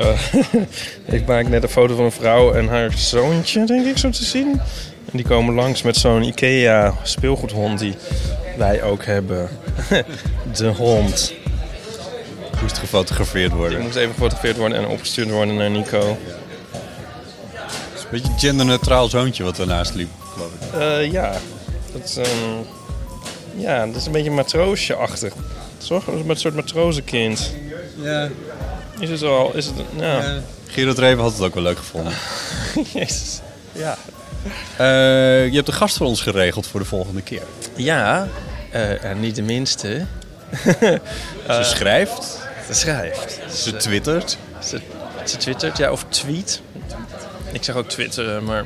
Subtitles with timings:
[0.00, 0.34] Eh,
[1.16, 4.24] ik maak net een foto van een vrouw en haar zoontje, denk ik, zo te
[4.24, 4.60] zien.
[5.04, 7.94] En die komen langs met zo'n IKEA speelgoedhond die
[8.56, 9.48] wij ook hebben.
[10.56, 11.32] De hond.
[12.62, 13.80] Moest gefotografeerd Die worden.
[13.80, 16.16] moest even gefotografeerd worden en opgestuurd worden naar Nico.
[17.52, 20.80] Het is een beetje een genderneutraal zoontje wat ernaast liep, geloof ik.
[20.80, 21.32] Eh, ja,
[21.92, 22.64] dat is een,
[23.56, 25.34] ja, dat is een beetje matroosje-achtig.
[25.78, 27.52] Zorg met een soort matrozenkind.
[28.02, 28.28] Ja.
[29.00, 29.54] Is het al?
[29.54, 29.74] Is het?
[29.96, 30.40] Ja.
[30.66, 32.12] Gerard Reven had het ook wel leuk gevonden.
[32.94, 33.40] Jezus.
[33.72, 33.96] Ja.
[34.76, 37.42] Eh, je hebt een gast voor ons geregeld voor de volgende keer.
[37.76, 38.28] Ja,
[38.70, 40.06] eh, en niet de minste.
[41.46, 43.38] Ze schrijft, Ze schrijft.
[43.54, 44.38] ze twittert.
[44.62, 44.80] Ze,
[45.24, 46.60] ze twittert, ja, of tweet.
[47.52, 48.64] Ik zeg ook twitteren, maar...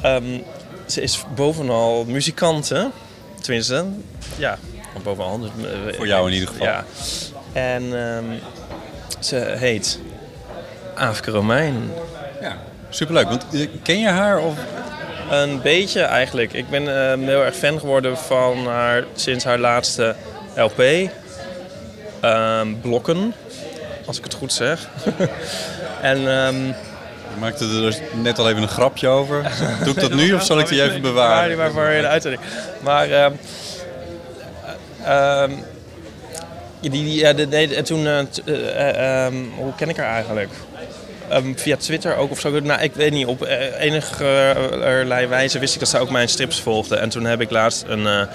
[0.00, 0.38] ehm,
[0.86, 2.84] ze is bovenal muzikant, hè?
[3.40, 3.84] Tenminste,
[4.36, 4.58] ja,
[5.02, 5.38] bovenal.
[5.38, 6.66] Dus, eh, Voor jou in ieder geval.
[6.66, 6.84] Ja.
[7.52, 8.24] En ehm,
[9.20, 9.98] ze heet
[10.94, 11.92] Aafke Romein.
[12.40, 12.56] Ja.
[12.88, 14.38] Superleuk, want eh, ken je haar?
[14.38, 14.54] Of...
[15.30, 16.52] Een beetje eigenlijk.
[16.52, 20.14] Ik ben eh, heel erg fan geworden van haar sinds haar laatste
[20.56, 20.82] LP.
[22.20, 23.34] Ehm, Blokken,
[24.06, 24.88] als ik het goed zeg.
[26.00, 26.64] en ehm,
[27.34, 29.42] Je maakte er dus net al even een grapje over.
[29.84, 31.48] Doe ik dat nu of zal ik die even bewaren?
[31.48, 32.42] Die maar voor de uitzending.
[32.80, 33.32] Maar ehm,
[35.04, 35.52] ehm,
[36.90, 40.50] die, die, ja, de, en toen, eh, eh, eh, ehm, hoe ken ik haar eigenlijk?
[41.32, 42.60] Ehm, via Twitter ook of zo.
[42.60, 43.26] Nou, ik weet niet.
[43.26, 44.24] Op eh, enige
[45.28, 46.96] wijze wist ik dat ze ook mijn strips volgde.
[46.96, 48.28] En toen heb ik laatst een,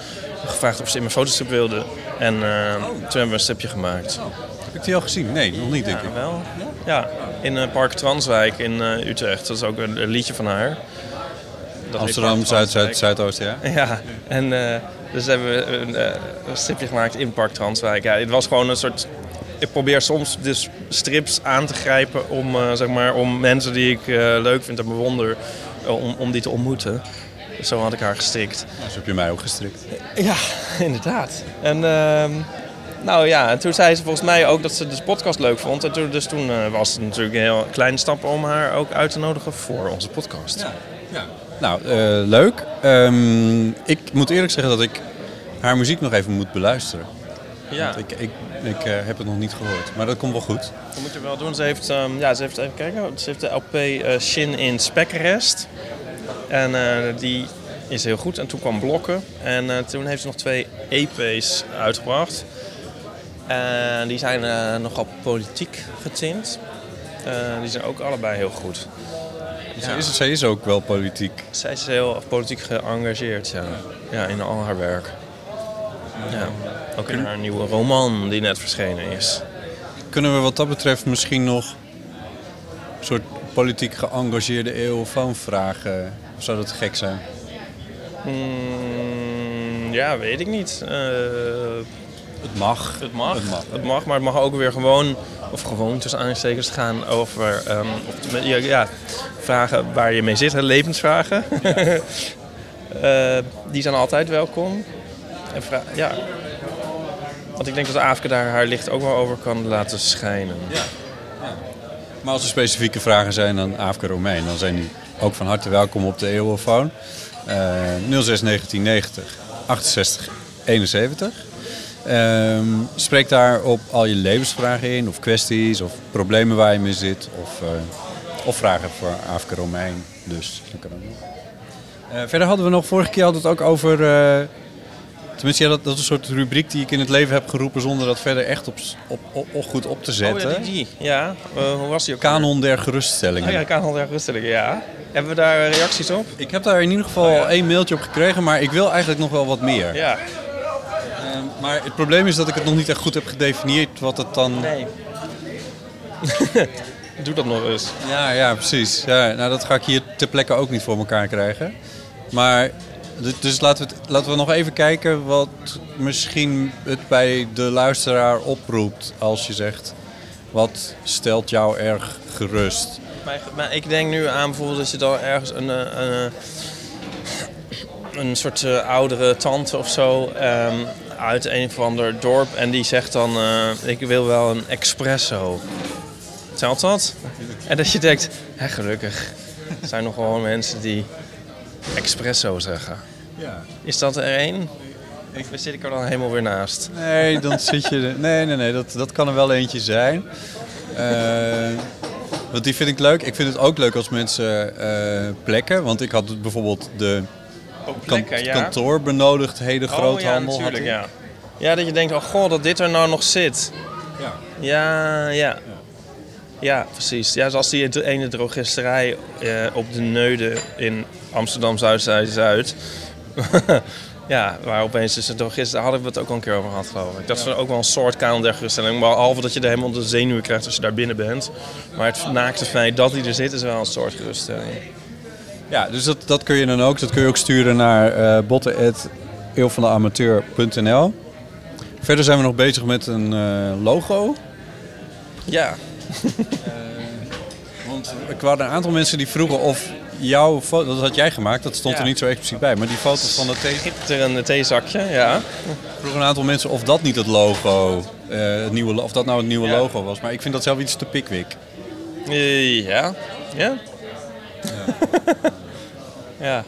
[0.46, 1.84] gevraagd of ze in mijn fotostrip wilde.
[2.18, 4.20] En eh, toen hebben we een stripje gemaakt.
[4.64, 5.32] Heb ik die al gezien?
[5.32, 6.08] Nee, nog niet denk ik.
[6.08, 6.42] Ja, wel.
[6.86, 7.08] Ja,
[7.40, 9.46] in Park Transwijk in Utrecht.
[9.46, 10.76] Dat is ook een, een liedje van haar.
[11.90, 13.34] Dat Amsterdam, Park Zuid, Zuid, Transwijk.
[13.34, 13.70] Zuidoost, ja.
[13.70, 14.80] Ja, en eh,
[15.12, 18.02] dus hebben we een, eh, een stripje gemaakt in Park Transwijk.
[18.02, 19.06] Ja, het was gewoon een soort...
[19.58, 23.90] Ik probeer soms dus strips aan te grijpen om, eh, zeg maar, om mensen die
[23.90, 25.36] ik eh, leuk vind en bewonder,
[25.86, 27.02] om, om die te ontmoeten.
[27.62, 28.58] Zo had ik haar gestrikt.
[28.58, 29.84] Zo heb je mij ook gestrikt.
[30.14, 30.34] Ja,
[30.86, 31.44] inderdaad.
[31.62, 32.30] En ehm,
[33.02, 35.84] nou ja, en toen zei ze volgens mij ook dat ze de podcast leuk vond.
[35.84, 39.10] En toen, dus toen was het natuurlijk een heel kleine stap om haar ook uit
[39.10, 40.66] te nodigen voor onze podcast.
[41.60, 42.64] Nou, eh, leuk.
[42.82, 45.00] Ehm, ik moet eerlijk zeggen dat ik
[45.60, 47.06] haar muziek nog even moet beluisteren.
[47.70, 47.84] Ja.
[47.84, 48.30] Want ik, ik,
[48.62, 49.96] ik eh, heb het nog niet gehoord.
[49.96, 50.72] Maar dat komt wel goed.
[50.94, 51.54] Dat moet je wel doen.
[51.54, 53.18] Ze heeft, ehm, ja, ze heeft even kijken.
[53.18, 55.68] Ze heeft de LP eh, Shin in Spekkerest.
[56.48, 56.72] En
[57.18, 57.46] die
[57.88, 58.38] is heel goed.
[58.38, 59.24] En toen kwam Blokken.
[59.42, 62.44] En toen heeft ze nog twee EP's uitgebracht.
[63.46, 66.58] En die zijn nogal politiek getint.
[67.60, 68.86] Die zijn ook allebei heel goed.
[69.78, 71.42] Zij, is, zij is ook wel politiek.
[71.50, 73.64] Zij is heel politiek geëngageerd, ja.
[74.10, 75.10] Ja, in al haar werk.
[76.30, 76.48] Ja.
[76.98, 79.40] Ook in haar nieuwe roman die net verschenen is.
[80.10, 81.64] Kunnen we wat dat betreft misschien nog
[82.98, 83.22] een soort
[83.52, 86.14] politiek geëngageerde eeuwfoon vragen?
[86.36, 87.18] Of zou dat gek zijn?
[88.24, 90.82] Mm, ja, weet ik niet.
[90.88, 90.96] Eh,
[92.40, 92.96] Het mag.
[93.00, 93.34] het, mag.
[93.34, 93.64] Het mag.
[93.72, 95.16] Het mag, maar het mag ook weer gewoon,
[95.50, 98.88] of gewoon tussen aanstekers gaan over ehm, of, ja, ja,
[99.40, 101.44] vragen waar je mee zit, hè, levensvragen.
[103.00, 103.38] Eh,
[103.70, 104.84] die zijn altijd welkom.
[105.54, 105.62] En
[105.94, 106.12] ja.
[107.54, 110.56] Want ik denk dat Aafke daar haar licht ook wel over kan laten schijnen.
[112.20, 115.68] Maar als er specifieke vragen zijn aan Aafke Romein, dan zijn die ook van harte
[115.68, 116.90] welkom op de eeuwenfoon.
[117.46, 117.56] Eh
[118.08, 120.28] 06 1990 68
[120.64, 121.32] 71.
[122.08, 122.64] Ehm,
[122.94, 127.28] spreek daar op al je levensvragen in, of kwesties, of problemen waar je mee zit,
[127.42, 127.68] of, eh,
[128.46, 130.04] of vragen voor Aafke Romein.
[130.24, 131.28] Dus dat kan ook.
[132.12, 133.92] Eh, verder hadden we nog, vorige keer hadden we het ook over.
[134.04, 134.46] eh,
[135.36, 137.80] tenminste, ja, dat, dat is een soort rubriek die ik in het leven heb geroepen
[137.80, 138.78] zonder dat verder echt op,
[139.32, 140.46] op, goed op te zetten.
[140.46, 140.86] Oh ja, die, die.
[140.98, 142.20] Ja, hoe was die ook?
[142.20, 143.48] Kanon der geruststellingen.
[143.48, 144.82] Oh ja, kanon der ruststellingen, ja.
[145.12, 146.26] Hebben we daar reacties op?
[146.36, 149.20] Ik heb daar in ieder geval al één mailtje op gekregen, maar ik wil eigenlijk
[149.20, 149.94] nog wel wat meer.
[149.94, 150.18] Ja.
[151.38, 154.16] Ehm, maar het probleem is dat ik het nog niet echt goed heb gedefinieerd wat
[154.16, 154.60] het dan...
[154.60, 154.86] Nee.
[157.22, 157.86] Doe dat nog eens.
[158.08, 159.02] Ja, ja, precies.
[159.06, 161.74] Ja, nou, dat ga ik hier ter plekke ook niet voor elkaar krijgen.
[162.30, 162.70] Maar,
[163.40, 165.48] dus laten we, het- laten we nog even kijken wat
[165.96, 169.94] misschien het bij de luisteraar oproept als je zegt...
[170.50, 173.00] Wat stelt jou erg gerust?
[173.24, 176.30] Maar, maar ik denk nu aan bijvoorbeeld dat je dan ergens een, eh, een,
[178.12, 180.74] eh, een soort eh, oudere tante of zo ehm,
[181.18, 185.60] uit een of ander dorp en die zegt dan: eh, Ik wil wel een espresso.
[186.54, 187.14] Telt dat?
[187.66, 189.32] En dat je denkt: hè, gelukkig
[189.82, 191.04] er zijn nog gewoon mensen die
[191.94, 192.96] espresso zeggen.
[193.36, 193.62] Ja.
[193.84, 194.68] Is dat er één?
[195.32, 196.90] Ik zit ik er dan helemaal weer naast.
[196.94, 197.96] Nee, dan zit je...
[197.96, 200.24] er- Nee, nee, nee, dat, dat kan er wel eentje zijn.
[200.96, 201.70] Eh,
[202.50, 203.22] want die vind ik leuk.
[203.22, 205.82] Ik vind het ook leuk als mensen eh, plekken.
[205.84, 207.22] Want ik had bijvoorbeeld de
[207.88, 208.52] Ook kan- plekken, ja.
[208.62, 210.54] kantoorbenodigdheden Oh, groothandel.
[210.54, 211.06] ja, natuurlijk, ja.
[211.56, 213.72] Ja, dat je denkt, oh god, dat dit er nou nog zit.
[214.20, 214.32] Ja.
[214.60, 215.58] Ja, ja.
[216.60, 217.34] Ja, precies.
[217.34, 222.74] Ja, zoals die ene drogisterij eh, op de Neude in Amsterdam Zuid-Zuid-Zuid.
[224.28, 226.86] ja, waar opeens dus drogist, daar hadden we het ook al een keer over gehad,
[226.86, 227.26] geloof ik.
[227.26, 229.00] Dat is ook wel een soort kanaal der geruststelling.
[229.00, 231.50] Behalve dat je er helemaal de zenuwen krijgt als je daar binnen bent.
[231.96, 234.72] Maar het naakte feit dat hij er zit is wel een soort geruststelling.
[235.68, 236.98] Ja, dus dat, dat kun je dan ook.
[237.00, 241.14] Dat kun je ook sturen naar uh, botten.eeuwvandeamateur.nl
[242.00, 244.34] Verder zijn we nog bezig met een eh, logo.
[245.44, 245.74] Ja,
[247.88, 249.88] Want er waren een aantal mensen die vroegen of
[250.18, 252.00] jouw foto, dat had jij gemaakt, dat stond Ja.
[252.00, 255.40] er niet zo expliciet bij, maar die foto's van de thee, schitterende theezakje, ja.
[256.00, 259.38] vroegen een aantal mensen of dat niet het logo, eh, het nieuwe, of dat nou
[259.38, 259.76] het nieuwe Ja.
[259.78, 260.20] logo was.
[260.20, 261.56] Maar ik vind dat zelf iets te pikwik.
[262.28, 263.14] Eh, Ja.
[263.56, 263.76] Ja?
[266.48, 266.64] ja.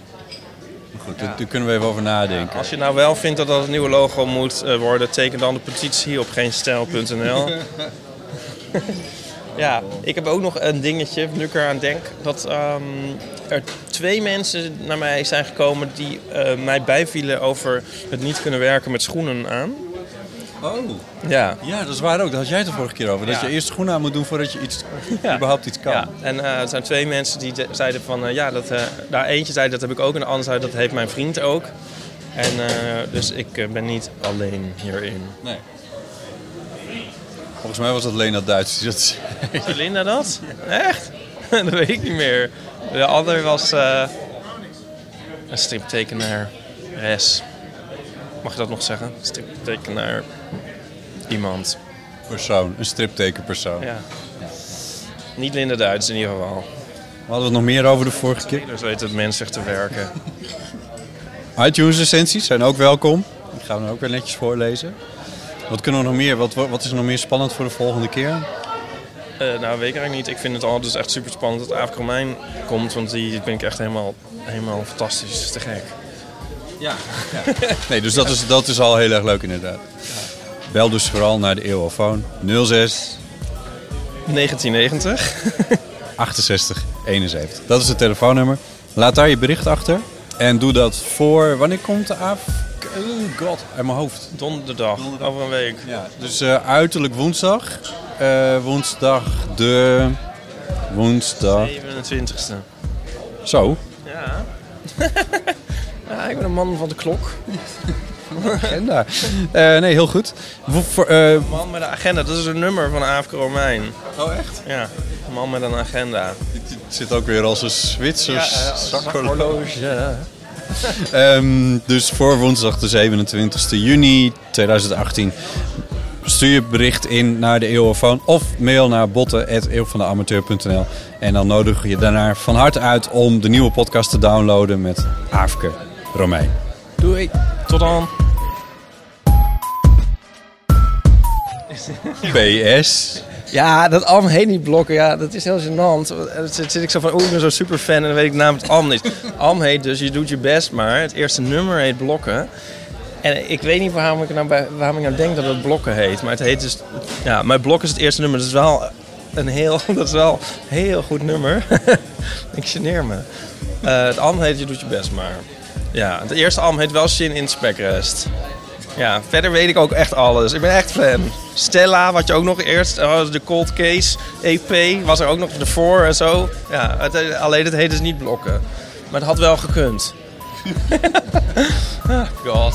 [0.93, 2.59] Maar goed, daar, daar kunnen we even over nadenken.
[2.59, 5.55] Als je nou wel vindt dat dat het nieuwe logo moet eh, worden, teken dan
[5.55, 7.51] de petitie op geenstijl.nl.
[9.57, 12.83] ja, ik heb ook nog een dingetje, nu ik eraan denk, dat ehm,
[13.49, 18.61] er twee mensen naar mij zijn gekomen die eh, mij bijvielen over het niet kunnen
[18.61, 19.75] werken met schoenen aan.
[20.63, 20.91] Oh,
[21.29, 21.57] Ja.
[21.63, 22.31] ja, dat is waar ook.
[22.31, 23.27] Dat had jij het de vorige keer over.
[23.27, 23.47] Dat Ja.
[23.47, 24.83] je eerst schoenen aan moet doen voordat je iets,
[25.23, 25.35] Ja.
[25.37, 25.93] überhaupt iets kan.
[25.93, 28.81] Ja, en eh, er zijn twee mensen die de- zeiden van, eh, ja, dat, eh,
[29.09, 31.41] daar eentje zei dat heb ik ook en de ander zei dat heeft mijn vriend
[31.41, 31.65] ook.
[32.35, 32.51] En
[33.11, 35.23] dus ik ben niet alleen hierin.
[35.41, 35.57] Nee.
[37.59, 39.19] Volgens mij was dat Lena Duits die dat zei.
[39.51, 40.41] Is Linda dat?
[40.69, 41.11] Echt?
[41.51, 42.51] dat weet ik niet meer.
[42.93, 44.09] De ander was een
[45.59, 46.51] striptekenaar.
[46.97, 47.43] Res.
[48.43, 49.13] Mag je dat nog zeggen?
[49.21, 50.23] Striptekenaar.
[51.29, 51.79] Iemand.
[52.29, 53.81] persoon, een striptekenpersoon.
[53.81, 53.99] Ja.
[55.37, 56.65] Niet Linda Duits in ieder geval.
[57.27, 58.67] We hadden het nog meer over de vorige keer.
[58.67, 60.11] Dus weet het mens zich te werken.
[61.67, 63.25] iTunes recensies zijn ook welkom.
[63.53, 64.95] Die gaan we ook weer netjes voorlezen.
[65.69, 66.37] Wat kunnen we nog meer?
[66.37, 68.47] Wat, wat is er nog meer spannend voor de volgende keer?
[69.39, 70.29] Eh, nou, weet ik eigenlijk niet.
[70.29, 72.37] Ik vind het al dus echt super spannend dat Aaf Romein
[72.67, 72.93] komt.
[72.93, 75.51] Want die vind ik echt helemaal, helemaal fantastisch.
[75.51, 75.83] Te gek.
[76.81, 76.95] Ja.
[77.89, 79.79] Nee, dus dat is, dat is al heel erg leuk inderdaad.
[80.73, 83.17] Bel dus vooral naar de Eeuwofoon 06
[84.27, 85.35] 1990.
[86.17, 87.61] 68 71.
[87.67, 88.59] Dat is het telefoonnummer.
[88.95, 90.01] Laat daar je bericht achter.
[90.37, 91.57] En doe dat voor...
[91.57, 92.41] Wanneer komt de AF?
[92.97, 94.29] Oh god, uit mijn hoofd.
[94.37, 94.99] Donderdag.
[95.21, 95.77] Over een week.
[95.87, 97.81] Ja, dus eh, uiterlijk woensdag.
[98.19, 99.23] Eh, woensdag
[99.57, 100.07] de...
[100.95, 101.69] Woensdag...
[101.69, 102.55] 27ste.
[103.45, 103.77] Zo.
[104.05, 104.45] Ja.
[106.11, 107.31] ja, ik ben een man van de klok.
[108.45, 109.05] Agenda.
[109.51, 110.33] Eh, nee, heel goed.
[110.69, 112.23] Voor, eh, Man met een agenda.
[112.23, 113.83] Dat is een nummer van Aaf Romein.
[114.19, 114.63] oh, echt?
[114.67, 114.89] Ja.
[115.29, 116.33] Een man met een agenda.
[116.53, 119.37] Het zit ook weer als een Zwitsers zakhorloge.
[119.37, 120.15] horloge.
[121.13, 125.33] Ehm, dus voor woensdag de 27 juni 2018
[126.25, 130.87] stuur je bericht in naar de Eeuwofoon of mail naar botten.eeuwvandeamateur.nl
[131.21, 135.07] en dan nodig je daarna van harte uit om de nieuwe podcast te downloaden met
[135.31, 136.51] Aafke Romein.
[136.97, 137.31] Doei.
[137.67, 138.09] Tot dan.
[142.33, 143.23] PS.
[143.51, 144.95] Ja, dat Am heet niet blokken.
[144.95, 146.09] Ja, dat is heel gênant.
[146.09, 148.25] Dan zit, zit ik zo van, oh, ik ben zo super fan en dan weet
[148.25, 149.13] ik namelijk het Am niet.
[149.37, 151.01] Am heet dus, je doet je best maar.
[151.01, 152.49] Het eerste nummer heet blokken.
[153.21, 155.95] En ik weet niet waarom ik nou, bij, waarom ik nou denk dat het blokken
[155.95, 156.23] heet.
[156.23, 156.79] Maar het heet dus,
[157.25, 158.39] ja, maar blok is het eerste nummer.
[158.39, 158.83] Dat is wel
[159.35, 160.39] een heel, dat is wel
[160.71, 161.67] een heel goed nummer.
[162.55, 163.19] ik geneer me.
[163.81, 165.37] Eh, het Am heet je doet je best maar.
[165.93, 168.27] Ja, het eerste Am heet wel Shin in Spekrest.
[168.97, 170.53] Ja, verder weet ik ook echt alles.
[170.53, 171.33] Ik ben echt fan.
[171.55, 175.51] Stella, wat je ook nog eerst, oh, de Cold Case EP, was er ook nog
[175.51, 176.49] ervoor en zo.
[176.71, 177.09] Ja,
[177.41, 178.61] alleen het heet dus niet blokken.
[179.11, 180.15] Maar het had wel gekund.
[182.09, 182.75] Ah, God.